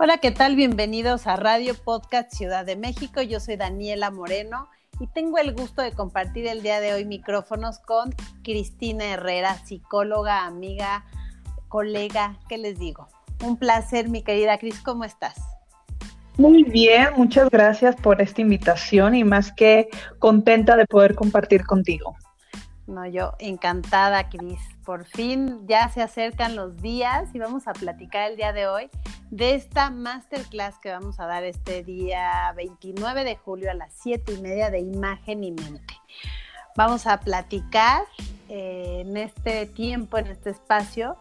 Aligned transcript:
Hola, 0.00 0.18
¿qué 0.18 0.30
tal? 0.30 0.54
Bienvenidos 0.54 1.26
a 1.26 1.34
Radio 1.34 1.74
Podcast 1.74 2.32
Ciudad 2.32 2.64
de 2.64 2.76
México. 2.76 3.20
Yo 3.20 3.40
soy 3.40 3.56
Daniela 3.56 4.12
Moreno 4.12 4.68
y 5.00 5.08
tengo 5.08 5.38
el 5.38 5.52
gusto 5.54 5.82
de 5.82 5.90
compartir 5.90 6.46
el 6.46 6.62
día 6.62 6.78
de 6.78 6.94
hoy 6.94 7.04
micrófonos 7.04 7.80
con 7.80 8.14
Cristina 8.44 9.06
Herrera, 9.06 9.56
psicóloga, 9.56 10.46
amiga, 10.46 11.04
colega, 11.66 12.38
¿qué 12.48 12.58
les 12.58 12.78
digo? 12.78 13.08
Un 13.44 13.56
placer, 13.56 14.08
mi 14.08 14.22
querida 14.22 14.56
Cris, 14.58 14.80
¿cómo 14.82 15.02
estás? 15.02 15.36
Muy 16.36 16.62
bien, 16.62 17.08
muchas 17.16 17.50
gracias 17.50 17.96
por 17.96 18.22
esta 18.22 18.40
invitación 18.40 19.16
y 19.16 19.24
más 19.24 19.52
que 19.52 19.88
contenta 20.20 20.76
de 20.76 20.86
poder 20.86 21.16
compartir 21.16 21.66
contigo. 21.66 22.14
No, 22.88 23.04
yo 23.04 23.34
encantada, 23.38 24.30
Cris. 24.30 24.58
Por 24.82 25.04
fin 25.04 25.66
ya 25.68 25.90
se 25.90 26.00
acercan 26.00 26.56
los 26.56 26.80
días 26.80 27.28
y 27.34 27.38
vamos 27.38 27.68
a 27.68 27.74
platicar 27.74 28.30
el 28.30 28.36
día 28.36 28.54
de 28.54 28.66
hoy 28.66 28.90
de 29.30 29.54
esta 29.54 29.90
masterclass 29.90 30.78
que 30.78 30.90
vamos 30.90 31.20
a 31.20 31.26
dar 31.26 31.44
este 31.44 31.84
día 31.84 32.50
29 32.56 33.24
de 33.24 33.36
julio 33.36 33.70
a 33.70 33.74
las 33.74 33.92
7 33.92 34.32
y 34.32 34.40
media 34.40 34.70
de 34.70 34.80
imagen 34.80 35.44
y 35.44 35.52
mente. 35.52 35.94
Vamos 36.76 37.06
a 37.06 37.20
platicar 37.20 38.04
eh, 38.48 39.02
en 39.04 39.18
este 39.18 39.66
tiempo, 39.66 40.16
en 40.16 40.28
este 40.28 40.48
espacio, 40.48 41.18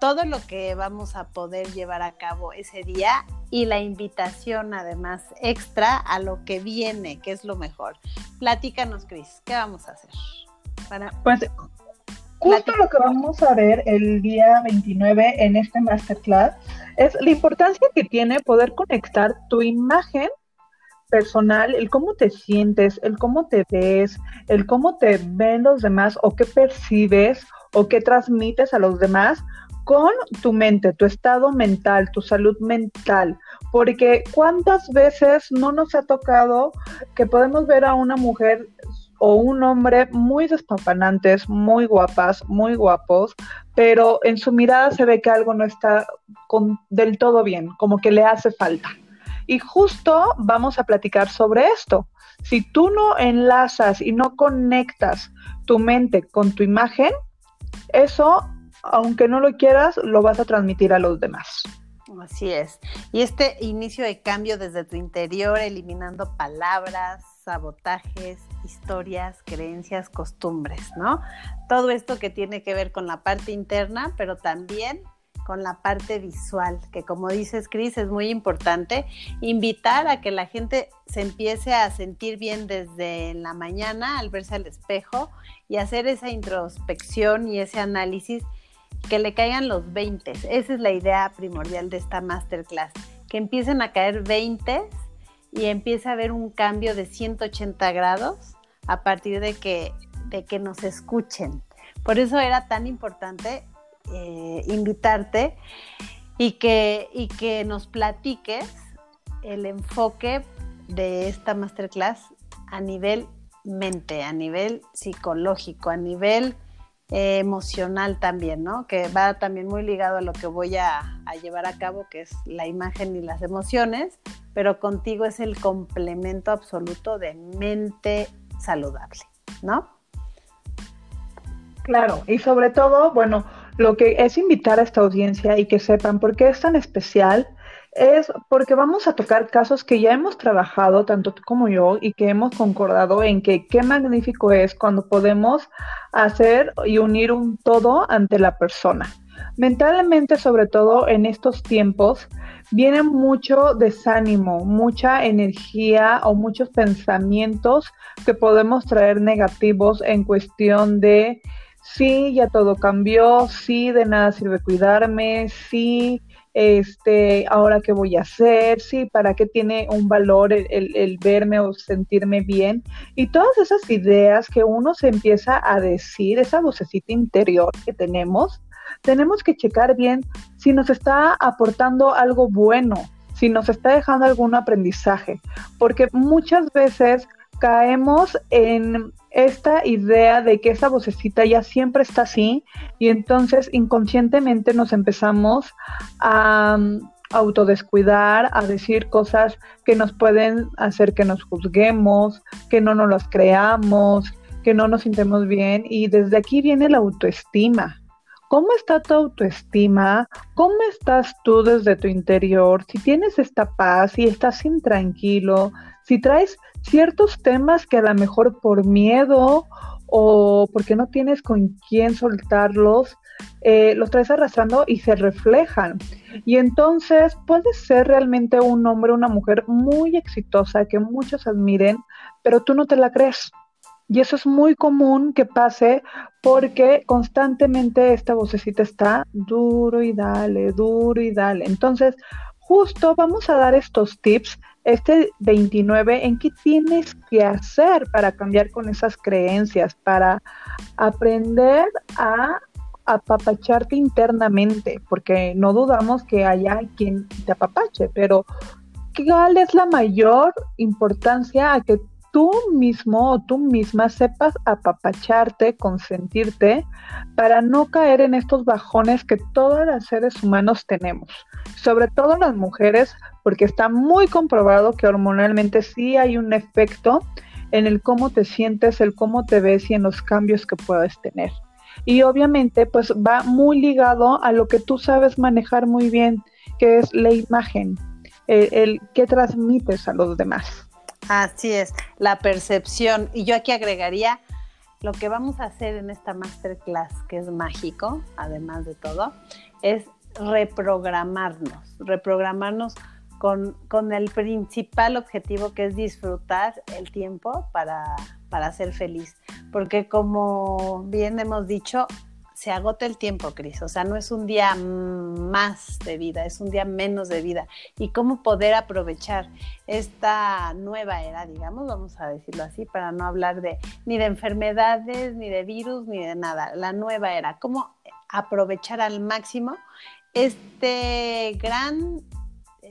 todo 0.00 0.24
lo 0.24 0.40
que 0.46 0.74
vamos 0.74 1.14
a 1.14 1.28
poder 1.28 1.70
llevar 1.74 2.00
a 2.00 2.12
cabo 2.12 2.54
ese 2.54 2.84
día 2.84 3.26
y 3.50 3.66
la 3.66 3.80
invitación 3.80 4.72
además 4.72 5.22
extra 5.42 5.98
a 5.98 6.18
lo 6.20 6.42
que 6.46 6.58
viene, 6.58 7.20
que 7.20 7.32
es 7.32 7.44
lo 7.44 7.56
mejor. 7.56 7.98
Platícanos, 8.38 9.04
Cris, 9.04 9.42
¿qué 9.44 9.52
vamos 9.52 9.88
a 9.88 9.92
hacer? 9.92 10.10
Pues 11.22 11.40
justo 12.38 12.72
lo 12.76 12.88
que 12.88 12.98
vamos 12.98 13.42
a 13.42 13.54
ver 13.54 13.82
el 13.86 14.20
día 14.20 14.62
29 14.64 15.44
en 15.44 15.56
este 15.56 15.80
masterclass 15.80 16.54
es 16.96 17.16
la 17.20 17.30
importancia 17.30 17.88
que 17.94 18.04
tiene 18.04 18.40
poder 18.40 18.74
conectar 18.74 19.34
tu 19.48 19.62
imagen 19.62 20.28
personal, 21.08 21.74
el 21.74 21.90
cómo 21.90 22.14
te 22.14 22.30
sientes, 22.30 22.98
el 23.02 23.18
cómo 23.18 23.46
te 23.46 23.64
ves, 23.70 24.18
el 24.48 24.66
cómo 24.66 24.96
te 24.96 25.20
ven 25.22 25.62
los 25.62 25.82
demás 25.82 26.18
o 26.22 26.34
qué 26.34 26.46
percibes 26.46 27.46
o 27.74 27.86
qué 27.86 28.00
transmites 28.00 28.72
a 28.72 28.78
los 28.78 28.98
demás 28.98 29.44
con 29.84 30.10
tu 30.42 30.52
mente, 30.52 30.92
tu 30.92 31.04
estado 31.04 31.52
mental, 31.52 32.10
tu 32.12 32.22
salud 32.22 32.56
mental. 32.60 33.38
Porque 33.72 34.24
cuántas 34.32 34.88
veces 34.90 35.46
no 35.50 35.72
nos 35.72 35.94
ha 35.94 36.02
tocado 36.02 36.72
que 37.14 37.26
podemos 37.26 37.66
ver 37.66 37.84
a 37.84 37.94
una 37.94 38.16
mujer 38.16 38.68
o 39.24 39.36
un 39.36 39.62
hombre 39.62 40.08
muy 40.10 40.48
despampanantes, 40.48 41.48
muy 41.48 41.86
guapas, 41.86 42.44
muy 42.48 42.74
guapos, 42.74 43.36
pero 43.76 44.18
en 44.24 44.36
su 44.36 44.50
mirada 44.50 44.90
se 44.90 45.04
ve 45.04 45.22
que 45.22 45.30
algo 45.30 45.54
no 45.54 45.64
está 45.64 46.08
del 46.90 47.18
todo 47.18 47.44
bien, 47.44 47.68
como 47.78 47.98
que 47.98 48.10
le 48.10 48.24
hace 48.24 48.50
falta. 48.50 48.88
Y 49.46 49.60
justo 49.60 50.34
vamos 50.38 50.80
a 50.80 50.82
platicar 50.82 51.28
sobre 51.28 51.68
esto. 51.68 52.08
Si 52.42 52.68
tú 52.72 52.90
no 52.90 53.16
enlazas 53.16 54.00
y 54.00 54.10
no 54.10 54.34
conectas 54.34 55.30
tu 55.66 55.78
mente 55.78 56.24
con 56.24 56.50
tu 56.50 56.64
imagen, 56.64 57.12
eso, 57.92 58.44
aunque 58.82 59.28
no 59.28 59.38
lo 59.38 59.56
quieras, 59.56 59.98
lo 59.98 60.20
vas 60.22 60.40
a 60.40 60.44
transmitir 60.44 60.92
a 60.92 60.98
los 60.98 61.20
demás. 61.20 61.62
Así 62.20 62.50
es. 62.50 62.80
Y 63.12 63.22
este 63.22 63.56
inicio 63.60 64.04
de 64.04 64.20
cambio 64.20 64.58
desde 64.58 64.82
tu 64.82 64.96
interior, 64.96 65.60
eliminando 65.60 66.36
palabras, 66.36 67.31
sabotajes, 67.44 68.38
historias, 68.64 69.38
creencias, 69.44 70.08
costumbres, 70.08 70.90
¿no? 70.96 71.20
Todo 71.68 71.90
esto 71.90 72.18
que 72.18 72.30
tiene 72.30 72.62
que 72.62 72.74
ver 72.74 72.92
con 72.92 73.06
la 73.06 73.22
parte 73.22 73.52
interna, 73.52 74.14
pero 74.16 74.36
también 74.36 75.02
con 75.44 75.62
la 75.62 75.82
parte 75.82 76.20
visual, 76.20 76.78
que 76.92 77.02
como 77.02 77.28
dices, 77.28 77.68
Cris, 77.68 77.98
es 77.98 78.08
muy 78.08 78.28
importante 78.28 79.06
invitar 79.40 80.06
a 80.06 80.20
que 80.20 80.30
la 80.30 80.46
gente 80.46 80.88
se 81.06 81.22
empiece 81.22 81.74
a 81.74 81.90
sentir 81.90 82.38
bien 82.38 82.68
desde 82.68 83.34
la 83.34 83.52
mañana 83.52 84.20
al 84.20 84.30
verse 84.30 84.54
al 84.54 84.66
espejo 84.66 85.30
y 85.68 85.76
hacer 85.76 86.06
esa 86.06 86.30
introspección 86.30 87.48
y 87.48 87.58
ese 87.58 87.80
análisis 87.80 88.44
que 89.08 89.18
le 89.18 89.34
caigan 89.34 89.66
los 89.66 89.92
20. 89.92 90.30
Esa 90.30 90.74
es 90.74 90.80
la 90.80 90.92
idea 90.92 91.32
primordial 91.36 91.90
de 91.90 91.96
esta 91.96 92.20
masterclass, 92.20 92.92
que 93.28 93.38
empiecen 93.38 93.82
a 93.82 93.92
caer 93.92 94.22
20 94.22 94.82
y 95.52 95.66
empiece 95.66 96.08
a 96.08 96.12
haber 96.12 96.32
un 96.32 96.50
cambio 96.50 96.94
de 96.94 97.06
180 97.06 97.92
grados 97.92 98.56
a 98.86 99.02
partir 99.02 99.40
de 99.40 99.54
que, 99.54 99.92
de 100.26 100.44
que 100.44 100.58
nos 100.58 100.82
escuchen. 100.82 101.62
Por 102.02 102.18
eso 102.18 102.40
era 102.40 102.66
tan 102.66 102.86
importante 102.86 103.64
eh, 104.12 104.62
invitarte 104.66 105.56
y 106.38 106.52
que, 106.52 107.08
y 107.12 107.28
que 107.28 107.64
nos 107.64 107.86
platiques 107.86 108.74
el 109.42 109.66
enfoque 109.66 110.42
de 110.88 111.28
esta 111.28 111.54
masterclass 111.54 112.28
a 112.66 112.80
nivel 112.80 113.26
mente, 113.64 114.22
a 114.22 114.32
nivel 114.32 114.82
psicológico, 114.92 115.90
a 115.90 115.96
nivel 115.96 116.56
eh, 117.10 117.38
emocional 117.38 118.18
también, 118.18 118.64
¿no? 118.64 118.86
Que 118.86 119.08
va 119.08 119.34
también 119.34 119.68
muy 119.68 119.82
ligado 119.82 120.16
a 120.16 120.20
lo 120.22 120.32
que 120.32 120.46
voy 120.46 120.76
a, 120.76 121.20
llevar 121.42 121.66
a 121.66 121.78
cabo, 121.78 122.06
que 122.10 122.22
es 122.22 122.30
la 122.46 122.66
imagen 122.66 123.14
y 123.16 123.20
las 123.20 123.42
emociones, 123.42 124.18
pero 124.54 124.78
contigo 124.78 125.24
es 125.24 125.40
el 125.40 125.58
complemento 125.58 126.50
absoluto 126.50 127.18
de 127.18 127.34
mente 127.34 128.28
saludable, 128.58 129.20
¿no? 129.62 129.88
Claro, 131.82 132.22
y 132.26 132.38
sobre 132.38 132.70
todo, 132.70 133.12
bueno, 133.12 133.44
lo 133.76 133.96
que 133.96 134.16
es 134.18 134.38
invitar 134.38 134.78
a 134.78 134.82
esta 134.82 135.00
audiencia 135.00 135.58
y 135.58 135.66
que 135.66 135.78
sepan 135.78 136.20
por 136.20 136.36
qué 136.36 136.48
es 136.48 136.60
tan 136.60 136.76
especial 136.76 137.48
es 137.92 138.32
porque 138.48 138.74
vamos 138.74 139.06
a 139.06 139.14
tocar 139.14 139.48
casos 139.48 139.84
que 139.84 140.00
ya 140.00 140.12
hemos 140.12 140.38
trabajado, 140.38 141.04
tanto 141.04 141.34
tú 141.34 141.42
como 141.44 141.68
yo, 141.68 141.98
y 142.00 142.14
que 142.14 142.28
hemos 142.28 142.56
concordado 142.56 143.22
en 143.22 143.42
que 143.42 143.66
qué 143.66 143.82
magnífico 143.82 144.50
es 144.52 144.74
cuando 144.74 145.08
podemos 145.08 145.68
hacer 146.12 146.72
y 146.86 146.98
unir 146.98 147.32
un 147.32 147.58
todo 147.58 148.10
ante 148.10 148.38
la 148.38 148.56
persona. 148.56 149.12
Mentalmente, 149.56 150.36
sobre 150.36 150.66
todo 150.66 151.08
en 151.08 151.26
estos 151.26 151.62
tiempos, 151.62 152.28
viene 152.70 153.02
mucho 153.02 153.74
desánimo, 153.74 154.64
mucha 154.64 155.24
energía 155.24 156.20
o 156.24 156.34
muchos 156.34 156.70
pensamientos 156.70 157.92
que 158.24 158.34
podemos 158.34 158.84
traer 158.86 159.20
negativos 159.20 160.02
en 160.04 160.24
cuestión 160.24 161.00
de 161.00 161.42
sí, 161.82 162.34
ya 162.34 162.48
todo 162.48 162.76
cambió, 162.76 163.48
sí, 163.48 163.90
de 163.92 164.06
nada 164.06 164.32
sirve 164.32 164.62
cuidarme, 164.62 165.48
sí, 165.48 166.22
este, 166.54 167.46
ahora 167.48 167.80
qué 167.80 167.92
voy 167.92 168.16
a 168.16 168.22
hacer, 168.22 168.80
sí, 168.80 169.06
para 169.06 169.34
qué 169.34 169.46
tiene 169.46 169.86
un 169.90 170.08
valor 170.08 170.52
el, 170.52 170.66
el, 170.70 171.18
verme 171.18 171.60
o 171.60 171.72
sentirme 171.72 172.42
bien. 172.42 172.82
Y 173.14 173.28
todas 173.28 173.56
esas 173.58 173.88
ideas 173.90 174.48
que 174.48 174.64
uno 174.64 174.94
se 174.94 175.08
empieza 175.08 175.60
a 175.62 175.80
decir, 175.80 176.38
esa 176.38 176.60
vocecita 176.60 177.12
interior 177.12 177.70
que 177.84 177.92
tenemos, 177.92 178.60
tenemos 179.02 179.42
que 179.42 179.56
checar 179.56 179.96
bien 179.96 180.22
si 180.56 180.72
nos 180.72 180.90
está 180.90 181.34
aportando 181.34 182.14
algo 182.14 182.48
bueno, 182.48 182.96
si 183.34 183.48
nos 183.48 183.68
está 183.68 183.94
dejando 183.94 184.26
algún 184.26 184.54
aprendizaje, 184.54 185.40
porque 185.78 186.08
muchas 186.12 186.72
veces 186.72 187.28
caemos 187.58 188.36
en 188.50 189.12
esta 189.30 189.86
idea 189.86 190.42
de 190.42 190.60
que 190.60 190.70
esa 190.70 190.88
vocecita 190.88 191.44
ya 191.44 191.62
siempre 191.62 192.02
está 192.02 192.22
así 192.22 192.64
y 192.98 193.08
entonces 193.08 193.68
inconscientemente 193.72 194.74
nos 194.74 194.92
empezamos 194.92 195.72
a 196.18 196.76
mm, 196.76 197.08
autodescuidar, 197.32 198.50
a 198.52 198.62
decir 198.62 199.08
cosas 199.08 199.58
que 199.84 199.96
nos 199.96 200.12
pueden 200.12 200.68
hacer 200.76 201.14
que 201.14 201.24
nos 201.24 201.44
juzguemos, 201.44 202.42
que 202.68 202.80
no 202.80 202.94
nos 202.94 203.08
las 203.08 203.28
creamos, 203.28 204.32
que 204.62 204.74
no 204.74 204.88
nos 204.88 205.02
sintemos 205.02 205.46
bien 205.46 205.84
y 205.88 206.08
desde 206.08 206.36
aquí 206.36 206.62
viene 206.62 206.88
la 206.88 206.98
autoestima. 206.98 208.01
¿Cómo 208.52 208.68
está 208.76 209.00
tu 209.00 209.14
autoestima? 209.14 210.28
¿Cómo 210.52 210.74
estás 210.90 211.34
tú 211.42 211.62
desde 211.62 211.96
tu 211.96 212.06
interior? 212.06 212.84
Si 212.86 212.98
tienes 212.98 213.38
esta 213.38 213.74
paz, 213.76 214.12
si 214.12 214.24
estás 214.24 214.66
intranquilo, 214.66 215.72
si 216.02 216.20
traes 216.20 216.58
ciertos 216.82 217.42
temas 217.42 217.86
que 217.86 217.96
a 217.96 218.02
lo 218.02 218.14
mejor 218.14 218.60
por 218.60 218.84
miedo 218.84 219.64
o 220.04 220.68
porque 220.70 220.96
no 220.96 221.06
tienes 221.06 221.40
con 221.40 221.78
quién 221.88 222.14
soltarlos, 222.14 223.16
eh, 223.62 223.94
los 223.94 224.10
traes 224.10 224.30
arrastrando 224.30 224.84
y 224.86 224.98
se 224.98 225.16
reflejan. 225.16 225.96
Y 226.44 226.58
entonces 226.58 227.34
puedes 227.46 227.86
ser 227.86 228.06
realmente 228.06 228.60
un 228.60 228.86
hombre, 228.86 229.14
una 229.14 229.28
mujer 229.28 229.64
muy 229.66 230.14
exitosa, 230.14 230.84
que 230.84 230.98
muchos 230.98 231.46
admiren, 231.46 231.96
pero 232.42 232.62
tú 232.62 232.74
no 232.74 232.84
te 232.84 232.96
la 232.96 233.12
crees. 233.12 233.50
Y 234.12 234.20
eso 234.20 234.36
es 234.36 234.44
muy 234.44 234.74
común 234.74 235.32
que 235.32 235.46
pase 235.46 236.02
porque 236.42 237.02
constantemente 237.06 238.12
esta 238.12 238.34
vocecita 238.34 238.82
está 238.82 239.26
duro 239.32 240.02
y 240.02 240.12
dale, 240.12 240.72
duro 240.72 241.22
y 241.22 241.30
dale. 241.30 241.64
Entonces, 241.64 242.14
justo 242.58 243.14
vamos 243.16 243.48
a 243.48 243.56
dar 243.56 243.74
estos 243.74 244.20
tips 244.20 244.58
este 244.84 245.30
29 245.38 246.26
en 246.26 246.38
qué 246.38 246.50
tienes 246.62 247.14
que 247.30 247.42
hacer 247.42 248.04
para 248.12 248.32
cambiar 248.32 248.70
con 248.70 248.90
esas 248.90 249.16
creencias, 249.16 249.94
para 249.94 250.42
aprender 250.98 251.86
a 252.18 252.60
apapacharte 253.06 253.96
internamente, 253.96 255.00
porque 255.08 255.54
no 255.56 255.72
dudamos 255.72 256.22
que 256.24 256.44
haya 256.44 256.80
quien 256.96 257.28
te 257.46 257.52
apapache, 257.52 258.10
pero 258.12 258.44
¿cuál 259.26 259.56
es 259.56 259.72
la 259.72 259.86
mayor 259.86 260.52
importancia 260.76 261.72
a 261.72 261.80
que 261.80 261.98
tú 262.32 262.50
mismo 262.72 263.32
o 263.32 263.42
tú 263.42 263.58
misma 263.58 264.08
sepas 264.08 264.54
apapacharte, 264.64 265.76
consentirte, 265.76 266.84
para 267.36 267.60
no 267.60 267.86
caer 267.86 268.20
en 268.22 268.34
estos 268.34 268.64
bajones 268.64 269.22
que 269.22 269.36
todos 269.52 269.86
los 269.86 270.06
seres 270.06 270.42
humanos 270.42 270.84
tenemos, 270.86 271.30
sobre 271.76 272.08
todo 272.08 272.36
las 272.38 272.56
mujeres, 272.56 273.14
porque 273.44 273.66
está 273.66 273.88
muy 273.88 274.26
comprobado 274.26 274.94
que 274.94 275.06
hormonalmente 275.06 275.82
sí 275.82 276.16
hay 276.16 276.36
un 276.36 276.52
efecto 276.52 277.20
en 277.70 277.86
el 277.86 278.02
cómo 278.02 278.30
te 278.30 278.44
sientes, 278.44 279.00
el 279.00 279.14
cómo 279.14 279.44
te 279.44 279.60
ves 279.60 279.90
y 279.90 279.94
en 279.94 280.02
los 280.02 280.22
cambios 280.22 280.66
que 280.66 280.76
puedes 280.76 281.20
tener. 281.20 281.50
Y 282.06 282.22
obviamente 282.22 282.86
pues 282.86 283.12
va 283.12 283.42
muy 283.42 283.80
ligado 283.80 284.42
a 284.42 284.52
lo 284.52 284.66
que 284.66 284.80
tú 284.80 284.98
sabes 284.98 285.38
manejar 285.38 285.86
muy 285.86 286.08
bien, 286.08 286.42
que 286.78 286.98
es 286.98 287.12
la 287.12 287.30
imagen, 287.30 287.98
el, 288.46 288.68
el 288.72 289.00
que 289.12 289.26
transmites 289.26 290.08
a 290.08 290.14
los 290.14 290.36
demás. 290.38 290.88
Así 291.34 291.72
es, 291.72 291.94
la 292.18 292.40
percepción. 292.40 293.30
Y 293.32 293.44
yo 293.44 293.56
aquí 293.56 293.72
agregaría 293.72 294.38
lo 295.00 295.12
que 295.12 295.30
vamos 295.30 295.60
a 295.60 295.64
hacer 295.64 295.96
en 295.96 296.10
esta 296.10 296.34
masterclass, 296.34 297.10
que 297.26 297.38
es 297.38 297.50
mágico, 297.50 298.22
además 298.36 298.84
de 298.84 298.94
todo, 298.94 299.32
es 299.80 300.04
reprogramarnos, 300.34 301.96
reprogramarnos 302.00 302.94
con, 303.38 303.74
con 303.88 304.12
el 304.12 304.30
principal 304.30 305.16
objetivo 305.16 305.72
que 305.72 305.86
es 305.86 305.96
disfrutar 305.96 306.82
el 306.98 307.10
tiempo 307.10 307.66
para, 307.72 308.14
para 308.50 308.70
ser 308.70 308.92
feliz. 308.92 309.34
Porque 309.72 310.10
como 310.10 311.04
bien 311.04 311.40
hemos 311.40 311.66
dicho, 311.66 312.08
se 312.62 312.70
agota 312.70 313.06
el 313.06 313.18
tiempo, 313.18 313.50
Cris. 313.56 313.82
O 313.82 313.88
sea, 313.88 314.04
no 314.04 314.14
es 314.14 314.30
un 314.30 314.46
día 314.46 314.76
más 314.76 315.98
de 315.98 316.16
vida, 316.16 316.44
es 316.44 316.60
un 316.60 316.70
día 316.70 316.84
menos 316.84 317.28
de 317.28 317.42
vida. 317.42 317.66
Y 317.98 318.10
cómo 318.10 318.44
poder 318.44 318.74
aprovechar 318.74 319.48
esta 319.88 320.72
nueva 320.72 321.24
era, 321.24 321.44
digamos, 321.44 321.88
vamos 321.88 322.20
a 322.20 322.28
decirlo 322.28 322.62
así, 322.62 322.84
para 322.84 323.10
no 323.10 323.24
hablar 323.24 323.62
de 323.62 323.78
ni 324.06 324.16
de 324.16 324.26
enfermedades, 324.26 325.34
ni 325.34 325.50
de 325.50 325.64
virus, 325.64 326.06
ni 326.06 326.24
de 326.24 326.36
nada. 326.36 326.76
La 326.76 326.92
nueva 326.92 327.32
era. 327.34 327.58
Cómo 327.58 327.96
aprovechar 328.28 329.00
al 329.00 329.18
máximo 329.18 329.76
este 330.32 331.58
gran 331.60 332.20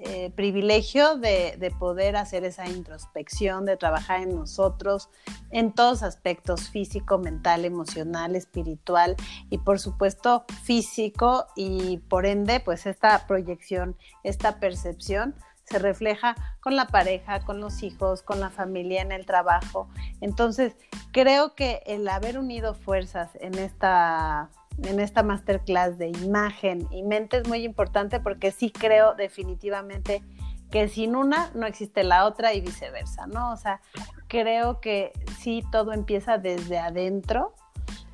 eh, 0.03 0.31
privilegio 0.35 1.17
de, 1.17 1.73
poder 1.77 2.15
hacer 2.15 2.43
esa 2.43 2.67
introspección, 2.67 3.65
de 3.65 3.77
trabajar 3.77 4.21
en 4.21 4.33
nosotros, 4.33 5.09
en 5.51 5.73
todos 5.73 6.01
aspectos, 6.01 6.69
físico, 6.69 7.19
mental, 7.19 7.65
emocional, 7.65 8.35
espiritual 8.35 9.15
y 9.51 9.59
por 9.59 9.79
supuesto 9.79 10.45
físico 10.63 11.45
y 11.55 11.99
por 12.09 12.25
ende 12.25 12.59
pues 12.59 12.87
esta 12.87 13.27
proyección, 13.27 13.95
esta 14.23 14.59
percepción 14.59 15.35
se 15.65 15.77
refleja 15.77 16.35
con 16.61 16.75
la 16.75 16.87
pareja, 16.87 17.45
con 17.45 17.61
los 17.61 17.83
hijos, 17.83 18.23
con 18.23 18.39
la 18.39 18.49
familia, 18.49 19.03
en 19.03 19.11
el 19.11 19.27
trabajo. 19.27 19.87
Entonces, 20.19 20.75
creo 21.11 21.53
que 21.53 21.83
el 21.85 22.07
haber 22.07 22.39
unido 22.39 22.73
fuerzas 22.73 23.29
en 23.39 23.53
esta 23.59 24.49
en 24.85 24.99
esta 24.99 25.23
masterclass 25.23 25.97
de 25.97 26.09
imagen 26.09 26.87
y 26.91 27.03
mente 27.03 27.37
es 27.37 27.47
muy 27.47 27.63
importante 27.63 28.19
porque 28.19 28.51
sí 28.51 28.71
creo 28.71 29.13
definitivamente 29.15 30.23
que 30.71 30.87
sin 30.87 31.15
una 31.15 31.51
no 31.53 31.67
existe 31.67 32.03
la 32.03 32.25
otra 32.25 32.53
y 32.53 32.61
viceversa, 32.61 33.27
¿no? 33.27 33.51
O 33.51 33.57
sea, 33.57 33.81
creo 34.27 34.79
que 34.79 35.11
sí 35.39 35.63
todo 35.71 35.91
empieza 35.91 36.37
desde 36.37 36.79
adentro 36.79 37.53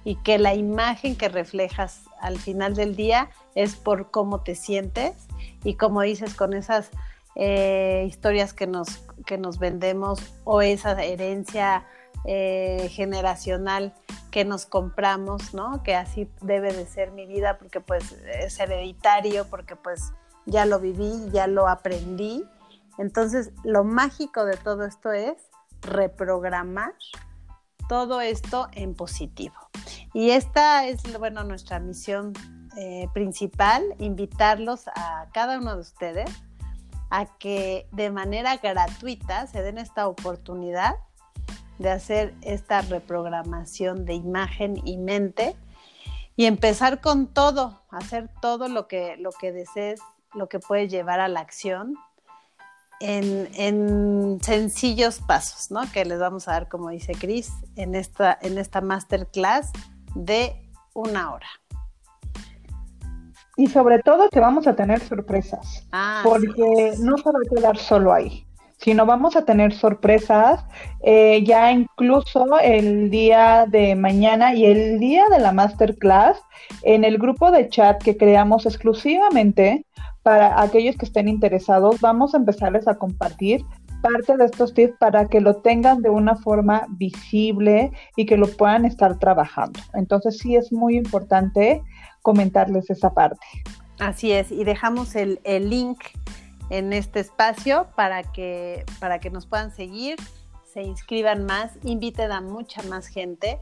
y 0.04 0.16
que 0.16 0.40
la 0.40 0.56
imagen 0.56 1.16
que 1.16 1.30
reflejas 1.30 2.04
al 2.20 2.38
final 2.38 2.76
del 2.76 2.96
día 2.96 3.30
es 3.56 3.76
por 3.76 4.10
cómo 4.10 4.42
te 4.42 4.56
sientes 4.56 5.28
y 5.64 5.76
como 5.76 6.02
dices 6.02 6.34
con 6.34 6.54
esas 6.54 6.90
eh, 7.36 8.06
historias 8.08 8.54
que 8.54 8.66
nos, 8.66 9.06
que 9.26 9.38
nos 9.38 9.60
vendemos 9.60 10.20
o 10.44 10.62
esa 10.62 11.04
herencia 11.04 11.86
eh, 12.26 12.90
generacional 12.92 13.94
que 14.38 14.46
nos 14.46 14.68
compramos, 14.68 15.56
¿no? 15.56 15.82
Que 15.82 15.96
así 15.96 16.30
debe 16.44 16.72
de 16.72 16.86
ser 16.86 17.10
mi 17.12 17.26
vida 17.26 17.58
porque 17.58 17.82
pues 17.82 18.12
es 18.12 18.60
hereditario, 18.60 19.48
porque 19.50 19.76
pues 19.76 20.14
ya 20.46 20.68
lo 20.68 20.80
viví, 20.80 21.12
ya 21.32 21.48
lo 21.48 21.68
aprendí. 21.68 22.46
Entonces, 23.00 23.50
lo 23.64 23.84
mágico 23.84 24.46
de 24.46 24.56
todo 24.56 24.86
esto 24.86 25.12
es 25.12 25.38
reprogramar 25.82 26.94
todo 27.90 28.22
esto 28.22 28.68
en 28.74 28.94
positivo. 28.94 29.56
Y 30.14 30.30
esta 30.30 30.86
es, 30.86 31.02
bueno, 31.18 31.44
nuestra 31.44 31.80
misión 31.80 32.34
eh, 32.78 33.10
principal, 33.16 33.96
invitarlos 33.98 34.88
a 34.90 35.30
cada 35.34 35.58
uno 35.58 35.74
de 35.74 35.82
ustedes 35.82 36.30
a 37.10 37.26
que 37.40 37.88
de 37.92 38.12
manera 38.12 38.58
gratuita 38.58 39.48
se 39.48 39.64
den 39.64 39.80
esta 39.80 40.08
oportunidad 40.08 40.94
de 41.80 41.90
hacer 41.90 42.34
esta 42.42 42.82
reprogramación 42.82 44.06
de 44.06 44.14
imagen 44.14 44.82
y 44.84 44.98
mente 44.98 45.56
y 46.36 46.46
empezar 46.46 47.02
con 47.02 47.28
todo, 47.28 47.82
hacer 47.90 48.30
todo 48.42 48.68
lo 48.68 48.88
que, 48.88 49.18
lo 49.18 49.32
que 49.32 49.52
desees, 49.52 50.00
lo 50.34 50.48
que 50.48 50.60
puedes 50.60 50.92
llevar 50.92 51.20
a 51.20 51.28
la 51.28 51.40
acción 51.40 51.96
en, 53.00 53.50
en, 53.54 54.40
sencillos 54.42 55.20
pasos, 55.20 55.72
¿no? 55.72 55.82
Que 55.92 56.06
les 56.06 56.20
vamos 56.20 56.48
a 56.48 56.54
dar, 56.54 56.68
como 56.68 56.90
dice 56.90 57.14
Cris, 57.14 57.52
en 57.76 57.96
esta, 57.96 58.38
en 58.42 58.58
esta 58.58 58.82
masterclass 58.82 59.72
de 60.16 60.56
una 60.94 61.34
hora. 61.34 61.48
Y 63.56 63.68
sobre 63.68 64.00
todo 64.00 64.30
que 64.30 64.40
vamos 64.40 64.68
a 64.68 64.76
tener 64.76 65.00
sorpresas, 65.00 65.88
ah, 65.92 66.22
porque 66.24 66.94
no 67.00 67.18
se 67.18 67.24
va 67.24 67.40
a 67.40 67.56
quedar 67.56 67.78
solo 67.78 68.14
ahí 68.14 68.47
sino 68.78 69.06
vamos 69.06 69.36
a 69.36 69.46
tener 69.46 69.74
sorpresas 69.74 70.64
eh, 71.02 71.44
ya 71.44 71.72
incluso 71.72 72.60
el 72.60 73.10
día 73.10 73.66
de 73.68 73.96
mañana 73.96 74.54
y 74.54 74.66
el 74.66 75.00
día 75.00 75.26
de 75.30 75.40
la 75.40 75.52
masterclass 75.52 76.40
en 76.84 77.04
el 77.04 77.18
grupo 77.18 77.52
de 77.52 77.70
chat 77.70 78.02
que 78.02 78.18
creamos 78.18 78.66
exclusivamente 78.66 79.86
para 80.24 80.62
aquellos 80.62 80.96
que 80.98 81.06
estén 81.06 81.28
interesados. 81.28 82.02
Vamos 82.02 82.34
a 82.34 82.38
empezarles 82.38 82.88
a 82.88 82.98
compartir 82.98 83.64
parte 84.02 84.38
de 84.38 84.46
estos 84.46 84.74
tips 84.74 84.96
para 85.00 85.28
que 85.28 85.42
lo 85.42 85.58
tengan 85.58 86.02
de 86.02 86.10
una 86.10 86.36
forma 86.36 86.86
visible 86.90 87.92
y 88.16 88.26
que 88.26 88.38
lo 88.38 88.48
puedan 88.48 88.86
estar 88.86 89.18
trabajando. 89.20 89.80
Entonces 89.94 90.38
sí 90.38 90.56
es 90.56 90.72
muy 90.72 90.98
importante 90.98 91.82
comentarles 92.22 92.90
esa 92.90 93.14
parte. 93.14 93.40
Así 94.00 94.32
es, 94.32 94.52
y 94.52 94.64
dejamos 94.64 95.16
el, 95.16 95.40
el 95.44 95.70
link 95.70 95.98
en 96.70 96.94
este 96.94 97.20
espacio 97.20 97.88
para 97.96 98.24
que, 98.24 98.86
para 99.00 99.20
que 99.20 99.30
nos 99.30 99.46
puedan 99.46 99.72
seguir, 99.72 100.18
se 100.78 100.84
inscriban 100.84 101.46
más, 101.46 101.72
inviten 101.84 102.32
a 102.32 102.42
mucha 102.42 102.84
más 102.84 103.08
gente 103.08 103.60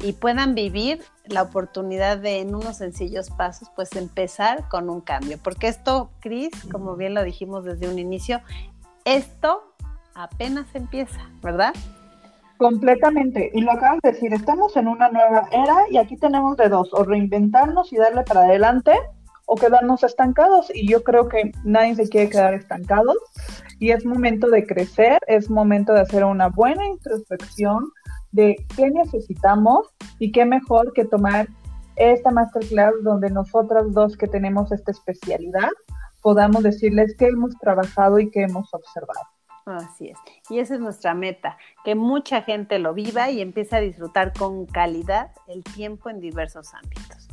y 0.00 0.12
puedan 0.12 0.54
vivir 0.54 1.02
la 1.24 1.42
oportunidad 1.42 2.18
de 2.18 2.40
en 2.40 2.54
unos 2.54 2.76
sencillos 2.76 3.30
pasos, 3.30 3.70
pues 3.74 3.96
empezar 3.96 4.68
con 4.68 4.90
un 4.90 5.00
cambio. 5.00 5.38
Porque 5.42 5.68
esto, 5.68 6.10
Cris, 6.20 6.50
como 6.70 6.96
bien 6.96 7.14
lo 7.14 7.22
dijimos 7.22 7.64
desde 7.64 7.88
un 7.88 7.98
inicio, 7.98 8.40
esto 9.04 9.74
apenas 10.14 10.66
empieza, 10.74 11.30
¿verdad? 11.42 11.72
Completamente. 12.58 13.50
Y 13.54 13.60
lo 13.60 13.72
acabas 13.72 14.00
de 14.02 14.12
decir, 14.12 14.34
estamos 14.34 14.76
en 14.76 14.88
una 14.88 15.08
nueva 15.08 15.48
era 15.52 15.76
y 15.90 15.96
aquí 15.96 16.16
tenemos 16.16 16.56
de 16.56 16.68
dos, 16.68 16.92
o 16.92 17.04
reinventarnos 17.04 17.92
y 17.92 17.96
darle 17.96 18.24
para 18.24 18.40
adelante 18.40 18.92
o 19.48 19.56
quedarnos 19.56 20.04
estancados. 20.04 20.70
Y 20.72 20.86
yo 20.86 21.02
creo 21.02 21.28
que 21.28 21.52
nadie 21.64 21.96
se 21.96 22.08
quiere 22.08 22.30
quedar 22.30 22.54
estancado. 22.54 23.12
Y 23.80 23.90
es 23.90 24.04
momento 24.04 24.48
de 24.48 24.66
crecer, 24.66 25.18
es 25.26 25.50
momento 25.50 25.92
de 25.92 26.02
hacer 26.02 26.24
una 26.24 26.48
buena 26.48 26.86
introspección 26.86 27.90
de 28.30 28.56
qué 28.76 28.90
necesitamos 28.90 29.88
y 30.18 30.32
qué 30.32 30.44
mejor 30.44 30.92
que 30.92 31.04
tomar 31.04 31.48
esta 31.96 32.30
masterclass 32.30 32.94
donde 33.02 33.30
nosotras 33.30 33.92
dos 33.92 34.16
que 34.16 34.28
tenemos 34.28 34.70
esta 34.70 34.92
especialidad 34.92 35.70
podamos 36.22 36.62
decirles 36.62 37.16
qué 37.18 37.28
hemos 37.28 37.56
trabajado 37.58 38.18
y 38.18 38.30
qué 38.30 38.42
hemos 38.42 38.72
observado. 38.74 39.26
Así 39.64 40.08
es. 40.08 40.18
Y 40.50 40.58
esa 40.60 40.74
es 40.74 40.80
nuestra 40.80 41.14
meta, 41.14 41.58
que 41.84 41.94
mucha 41.94 42.42
gente 42.42 42.78
lo 42.78 42.94
viva 42.94 43.30
y 43.30 43.40
empiece 43.40 43.76
a 43.76 43.80
disfrutar 43.80 44.32
con 44.32 44.66
calidad 44.66 45.32
el 45.46 45.62
tiempo 45.62 46.10
en 46.10 46.20
diversos 46.20 46.72
ámbitos. 46.74 47.27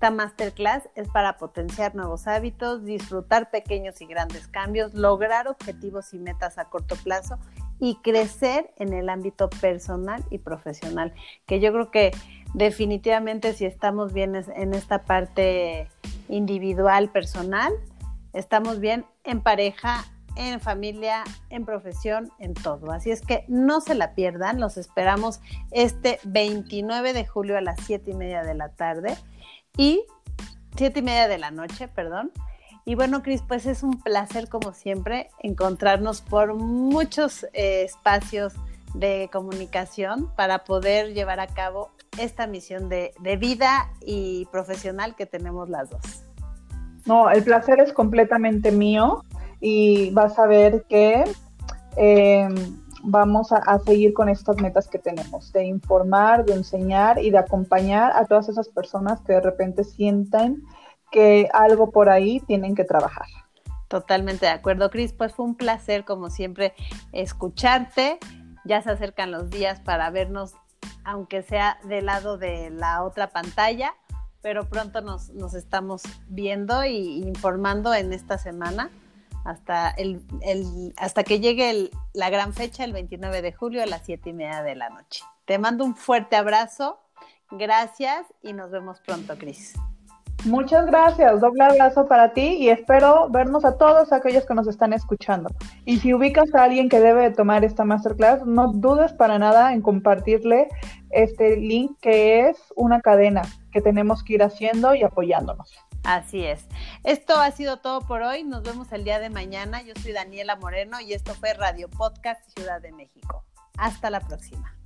Esta 0.00 0.12
masterclass 0.12 0.88
es 0.94 1.08
para 1.10 1.36
potenciar 1.36 1.94
nuevos 1.94 2.26
hábitos, 2.26 2.86
disfrutar 2.86 3.50
pequeños 3.50 4.00
y 4.00 4.06
grandes 4.06 4.48
cambios, 4.48 4.94
lograr 4.94 5.46
objetivos 5.46 6.14
y 6.14 6.18
metas 6.18 6.56
a 6.56 6.70
corto 6.70 6.96
plazo 6.96 7.38
y 7.78 7.96
crecer 7.96 8.70
en 8.76 8.94
el 8.94 9.10
ámbito 9.10 9.50
personal 9.50 10.24
y 10.30 10.38
profesional, 10.38 11.12
que 11.44 11.60
yo 11.60 11.70
creo 11.70 11.90
que 11.90 12.12
definitivamente 12.54 13.52
si 13.52 13.66
estamos 13.66 14.14
bien 14.14 14.42
en 14.56 14.72
esta 14.72 15.02
parte 15.02 15.86
individual, 16.30 17.10
personal, 17.10 17.70
estamos 18.32 18.80
bien 18.80 19.04
en 19.24 19.42
pareja, 19.42 20.06
en 20.34 20.60
familia, 20.60 21.24
en 21.50 21.66
profesión, 21.66 22.32
en 22.38 22.54
todo. 22.54 22.90
Así 22.90 23.10
es 23.10 23.20
que 23.20 23.44
no 23.48 23.82
se 23.82 23.94
la 23.94 24.14
pierdan, 24.14 24.60
los 24.60 24.78
esperamos 24.78 25.42
este 25.72 26.20
29 26.24 27.12
de 27.12 27.26
julio 27.26 27.58
a 27.58 27.60
las 27.60 27.78
7 27.84 28.12
y 28.12 28.14
media 28.14 28.42
de 28.44 28.54
la 28.54 28.70
tarde 28.70 29.14
y 29.76 30.04
siete 30.76 31.00
y 31.00 31.02
media 31.02 31.28
de 31.28 31.38
la 31.38 31.50
noche, 31.50 31.88
perdón. 31.88 32.32
Y 32.84 32.94
bueno, 32.94 33.22
Cris, 33.22 33.42
pues 33.46 33.66
es 33.66 33.82
un 33.82 34.00
placer 34.00 34.48
como 34.48 34.72
siempre 34.72 35.28
encontrarnos 35.42 36.22
por 36.22 36.54
muchos 36.54 37.44
eh, 37.52 37.82
espacios 37.84 38.54
de 38.94 39.28
comunicación 39.32 40.34
para 40.34 40.64
poder 40.64 41.14
llevar 41.14 41.40
a 41.40 41.46
cabo 41.46 41.90
esta 42.18 42.46
misión 42.46 42.88
de, 42.88 43.12
vida 43.38 43.90
y 44.04 44.46
profesional 44.46 45.14
que 45.14 45.26
tenemos 45.26 45.68
las 45.68 45.90
dos. 45.90 46.24
No, 47.06 47.30
el 47.30 47.44
placer 47.44 47.80
es 47.80 47.92
completamente 47.92 48.72
mío 48.72 49.24
y 49.60 50.10
vas 50.10 50.38
a 50.38 50.46
ver 50.46 50.84
que 50.88 51.24
em, 51.96 52.54
vamos 53.02 53.52
a, 53.52 53.78
seguir 53.80 54.12
con 54.12 54.28
estas 54.28 54.56
metas 54.56 54.88
que 54.88 54.98
tenemos, 54.98 55.52
de 55.52 55.64
informar, 55.64 56.44
de 56.44 56.54
enseñar 56.54 57.18
y 57.18 57.30
de 57.30 57.38
acompañar 57.38 58.12
a 58.14 58.26
todas 58.26 58.48
esas 58.48 58.68
personas 58.68 59.20
que 59.22 59.34
de 59.34 59.40
repente 59.40 59.84
sientan 59.84 60.62
que 61.10 61.48
algo 61.52 61.90
por 61.90 62.08
ahí 62.08 62.40
tienen 62.40 62.74
que 62.74 62.84
trabajar. 62.84 63.26
Totalmente 63.88 64.46
de 64.46 64.52
acuerdo, 64.52 64.90
Cris. 64.90 65.12
Pues 65.12 65.32
fue 65.34 65.44
un 65.44 65.56
placer, 65.56 66.04
como 66.04 66.30
siempre, 66.30 66.74
escucharte. 67.12 68.18
Ya 68.64 68.82
se 68.82 68.90
acercan 68.90 69.32
los 69.32 69.50
días 69.50 69.80
para 69.80 70.10
vernos, 70.10 70.54
aunque 71.04 71.42
sea 71.42 71.78
del 71.84 72.06
lado 72.06 72.38
de 72.38 72.70
la 72.70 73.02
otra 73.02 73.30
pantalla, 73.30 73.94
pero 74.42 74.68
pronto 74.68 75.00
nos, 75.00 75.30
estamos 75.54 76.02
viendo 76.28 76.84
y 76.84 77.22
informando 77.26 77.92
en 77.92 78.12
esta 78.12 78.38
semana 78.38 78.90
hasta, 79.44 79.90
el, 79.90 80.22
hasta 80.96 81.24
que 81.24 81.40
llegue 81.40 81.90
la 82.12 82.30
gran 82.30 82.52
fecha, 82.52 82.84
el 82.84 82.92
29 82.92 83.42
de 83.42 83.52
julio 83.52 83.82
a 83.82 83.86
las 83.86 84.02
7 84.04 84.30
y 84.30 84.32
media 84.32 84.62
de 84.62 84.74
la 84.74 84.90
noche. 84.90 85.22
Te 85.44 85.58
mando 85.58 85.84
un 85.84 85.96
fuerte 85.96 86.36
abrazo, 86.36 87.00
gracias 87.50 88.26
y 88.42 88.52
nos 88.52 88.70
vemos 88.70 89.00
pronto, 89.00 89.36
Cris. 89.36 89.74
Muchas 90.44 90.86
gracias, 90.86 91.38
doble 91.40 91.64
abrazo 91.64 92.08
para 92.08 92.32
ti 92.32 92.56
y 92.58 92.70
espero 92.70 93.28
vernos 93.28 93.66
a 93.66 93.76
todos 93.76 94.10
aquellos 94.10 94.46
que 94.46 94.54
nos 94.54 94.66
están 94.68 94.94
escuchando. 94.94 95.50
Y 95.84 95.98
si 95.98 96.14
ubicas 96.14 96.54
a 96.54 96.64
alguien 96.64 96.88
que 96.88 96.98
debe 96.98 97.30
tomar 97.30 97.62
esta 97.62 97.84
masterclass, 97.84 98.46
no 98.46 98.72
dudes 98.72 99.12
para 99.12 99.38
nada 99.38 99.74
en 99.74 99.82
compartirle 99.82 100.68
este 101.10 101.58
link 101.58 101.98
que 102.00 102.48
es 102.48 102.56
una 102.74 103.02
cadena 103.02 103.42
que 103.70 103.82
tenemos 103.82 104.24
que 104.24 104.34
ir 104.34 104.42
haciendo 104.42 104.94
y 104.94 105.02
apoyándonos. 105.02 105.74
Así 106.02 106.44
es. 106.44 106.66
Esto 107.04 107.36
ha 107.38 107.50
sido 107.50 107.78
todo 107.78 108.00
por 108.00 108.22
hoy. 108.22 108.42
Nos 108.42 108.62
vemos 108.62 108.90
el 108.92 109.04
día 109.04 109.18
de 109.18 109.30
mañana. 109.30 109.82
Yo 109.82 109.92
soy 110.02 110.12
Daniela 110.12 110.56
Moreno 110.56 111.00
y 111.00 111.12
esto 111.12 111.34
fue 111.34 111.52
Radio 111.54 111.88
Podcast 111.88 112.40
Ciudad 112.54 112.80
de 112.80 112.92
México. 112.92 113.44
Hasta 113.76 114.10
la 114.10 114.20
próxima. 114.20 114.79